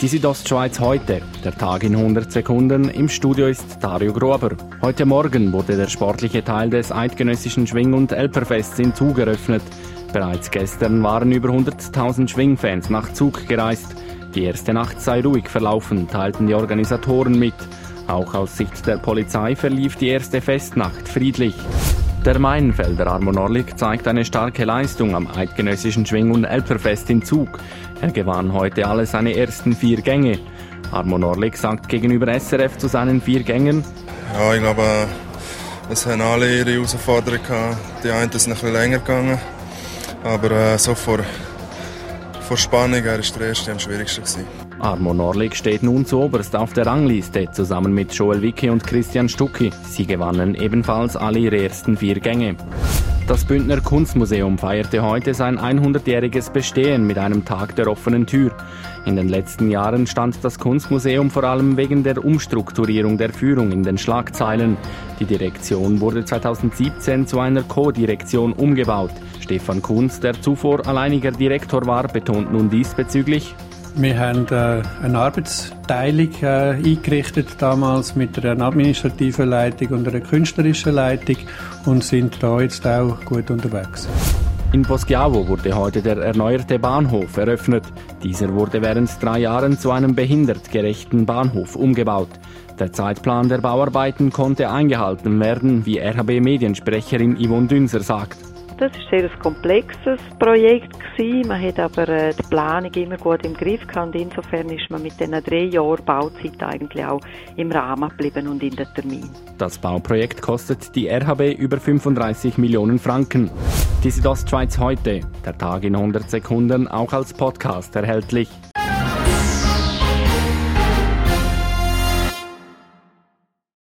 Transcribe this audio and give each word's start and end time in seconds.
Die 0.00 0.08
Südostschweiz 0.08 0.80
heute, 0.80 1.20
der 1.44 1.58
Tag 1.58 1.82
in 1.82 1.94
100 1.94 2.32
Sekunden. 2.32 2.88
Im 2.88 3.10
Studio 3.10 3.48
ist 3.48 3.76
Dario 3.82 4.14
Grober. 4.14 4.56
Heute 4.80 5.04
Morgen 5.04 5.52
wurde 5.52 5.76
der 5.76 5.88
sportliche 5.88 6.42
Teil 6.42 6.70
des 6.70 6.90
eidgenössischen 6.90 7.66
Schwing- 7.66 7.92
und 7.92 8.10
Elperfests 8.10 8.78
in 8.78 8.94
Zug 8.94 9.18
eröffnet. 9.18 9.60
Bereits 10.10 10.50
gestern 10.50 11.02
waren 11.02 11.30
über 11.32 11.50
100.000 11.50 12.28
Schwingfans 12.28 12.88
nach 12.88 13.12
Zug 13.12 13.46
gereist. 13.46 13.94
Die 14.34 14.44
erste 14.44 14.72
Nacht 14.72 15.02
sei 15.02 15.20
ruhig 15.20 15.50
verlaufen, 15.50 16.08
teilten 16.08 16.46
die 16.46 16.54
Organisatoren 16.54 17.38
mit. 17.38 17.52
Auch 18.06 18.32
aus 18.32 18.56
Sicht 18.56 18.86
der 18.86 18.96
Polizei 18.96 19.54
verlief 19.54 19.96
die 19.96 20.08
erste 20.08 20.40
Festnacht 20.40 21.08
friedlich. 21.08 21.54
Der 22.24 22.38
Mainfelder 22.38 23.06
Armo 23.06 23.32
Norlik 23.32 23.78
zeigt 23.78 24.06
eine 24.06 24.26
starke 24.26 24.66
Leistung 24.66 25.14
am 25.14 25.26
eidgenössischen 25.26 26.04
Schwing- 26.04 26.32
und 26.32 26.44
Elperfest 26.44 27.08
in 27.08 27.22
Zug. 27.22 27.58
Er 28.00 28.10
gewann 28.12 28.52
heute 28.52 28.86
alle 28.86 29.04
seine 29.04 29.36
ersten 29.36 29.74
vier 29.74 30.00
Gänge. 30.00 30.38
Armo 30.90 31.18
Norlik 31.18 31.56
sagt 31.56 31.88
gegenüber 31.88 32.32
SRF 32.38 32.78
zu 32.78 32.88
seinen 32.88 33.20
vier 33.20 33.42
Gängen, 33.42 33.84
Ja, 34.34 34.54
ich 34.54 34.60
glaube, 34.60 35.06
es 35.90 36.06
haben 36.06 36.20
alle 36.20 36.58
ihre 36.58 36.72
Herausforderungen 36.72 37.42
gehabt. 37.42 37.76
Die 38.04 38.10
einen 38.10 38.30
sind 38.32 38.52
ein 38.52 38.54
bisschen 38.54 38.72
länger 38.72 38.98
gegangen, 38.98 39.38
aber 40.24 40.50
äh, 40.50 40.78
so 40.78 40.94
vor, 40.94 41.18
vor 42.40 42.56
Spannung, 42.56 43.04
er 43.04 43.18
ist 43.18 43.38
der 43.38 43.48
erste 43.48 43.72
am 43.72 43.78
schwierigsten 43.78 44.22
gewesen. 44.22 44.44
Armo 44.78 45.12
Norlik 45.12 45.54
steht 45.54 45.82
nun 45.82 46.06
zuoberst 46.06 46.56
auf 46.56 46.72
der 46.72 46.86
Rangliste 46.86 47.50
zusammen 47.52 47.92
mit 47.92 48.14
Joel 48.14 48.40
Wicke 48.40 48.72
und 48.72 48.82
Christian 48.86 49.28
Stucki. 49.28 49.70
Sie 49.84 50.06
gewannen 50.06 50.54
ebenfalls 50.54 51.16
alle 51.16 51.38
ihre 51.38 51.62
ersten 51.62 51.98
vier 51.98 52.18
Gänge. 52.18 52.56
Das 53.30 53.44
Bündner 53.44 53.80
Kunstmuseum 53.80 54.58
feierte 54.58 55.04
heute 55.04 55.34
sein 55.34 55.56
100-jähriges 55.56 56.50
Bestehen 56.50 57.06
mit 57.06 57.16
einem 57.16 57.44
Tag 57.44 57.76
der 57.76 57.86
offenen 57.86 58.26
Tür. 58.26 58.50
In 59.06 59.14
den 59.14 59.28
letzten 59.28 59.70
Jahren 59.70 60.08
stand 60.08 60.42
das 60.42 60.58
Kunstmuseum 60.58 61.30
vor 61.30 61.44
allem 61.44 61.76
wegen 61.76 62.02
der 62.02 62.24
Umstrukturierung 62.24 63.18
der 63.18 63.32
Führung 63.32 63.70
in 63.70 63.84
den 63.84 63.98
Schlagzeilen. 63.98 64.76
Die 65.20 65.26
Direktion 65.26 66.00
wurde 66.00 66.24
2017 66.24 67.28
zu 67.28 67.38
einer 67.38 67.62
Co-Direktion 67.62 68.52
umgebaut. 68.52 69.12
Stefan 69.38 69.80
Kunz, 69.80 70.18
der 70.18 70.42
zuvor 70.42 70.84
alleiniger 70.88 71.30
Direktor 71.30 71.86
war, 71.86 72.08
betont 72.08 72.52
nun 72.52 72.68
diesbezüglich, 72.68 73.54
wir 73.96 74.18
haben 74.18 74.46
äh, 74.48 74.82
eine 75.02 75.18
Arbeitsteilung 75.18 76.30
äh, 76.42 76.74
eingerichtet 76.74 77.48
damals 77.58 78.16
mit 78.16 78.44
einer 78.44 78.64
administrativen 78.64 79.48
Leitung 79.48 79.88
und 79.88 80.08
einer 80.08 80.20
künstlerischen 80.20 80.94
Leitung 80.94 81.36
und 81.86 82.04
sind 82.04 82.42
da 82.42 82.60
jetzt 82.60 82.86
auch 82.86 83.24
gut 83.24 83.50
unterwegs. 83.50 84.08
In 84.72 84.82
Poschiavo 84.82 85.48
wurde 85.48 85.74
heute 85.74 86.00
der 86.00 86.18
erneuerte 86.18 86.78
Bahnhof 86.78 87.36
eröffnet. 87.36 87.84
Dieser 88.22 88.54
wurde 88.54 88.80
während 88.82 89.10
drei 89.20 89.40
Jahren 89.40 89.76
zu 89.76 89.90
einem 89.90 90.14
behindertgerechten 90.14 91.26
Bahnhof 91.26 91.74
umgebaut. 91.74 92.30
Der 92.78 92.92
Zeitplan 92.92 93.48
der 93.48 93.58
Bauarbeiten 93.58 94.30
konnte 94.30 94.70
eingehalten 94.70 95.40
werden, 95.40 95.84
wie 95.86 95.98
RHB-Mediensprecherin 95.98 97.36
Yvonne 97.36 97.66
Dünser 97.66 98.00
sagt. 98.00 98.49
Das 98.80 98.90
war 98.92 99.00
sehr 99.10 99.30
ein 99.30 99.38
komplexes 99.40 100.18
Projekt. 100.38 100.96
Man 101.46 101.62
hat 101.62 101.78
aber 101.78 102.08
äh, 102.08 102.32
die 102.32 102.42
Planung 102.44 102.90
immer 102.94 103.18
gut 103.18 103.44
im 103.44 103.52
Griff 103.52 103.86
gehabt 103.86 104.14
und 104.14 104.18
insofern 104.18 104.70
ist 104.70 104.88
man 104.88 105.02
mit 105.02 105.20
diesen 105.20 105.32
drei 105.44 105.64
Jahren 105.64 106.02
Bauzeit 106.02 106.62
eigentlich 106.62 107.04
auch 107.04 107.20
im 107.56 107.70
Rahmen 107.70 108.08
geblieben 108.08 108.48
und 108.48 108.62
in 108.62 108.74
der 108.74 108.90
Termin. 108.94 109.28
Das 109.58 109.78
Bauprojekt 109.78 110.40
kostet 110.40 110.96
die 110.96 111.08
RHB 111.08 111.58
über 111.58 111.78
35 111.78 112.56
Millionen 112.56 112.98
Franken. 112.98 113.50
Die 114.02 114.10
Südostschweiz 114.10 114.78
heute, 114.78 115.20
der 115.44 115.58
Tag 115.58 115.84
in 115.84 115.94
100 115.94 116.30
Sekunden, 116.30 116.88
auch 116.88 117.12
als 117.12 117.34
Podcast 117.34 117.94
erhältlich. 117.96 118.48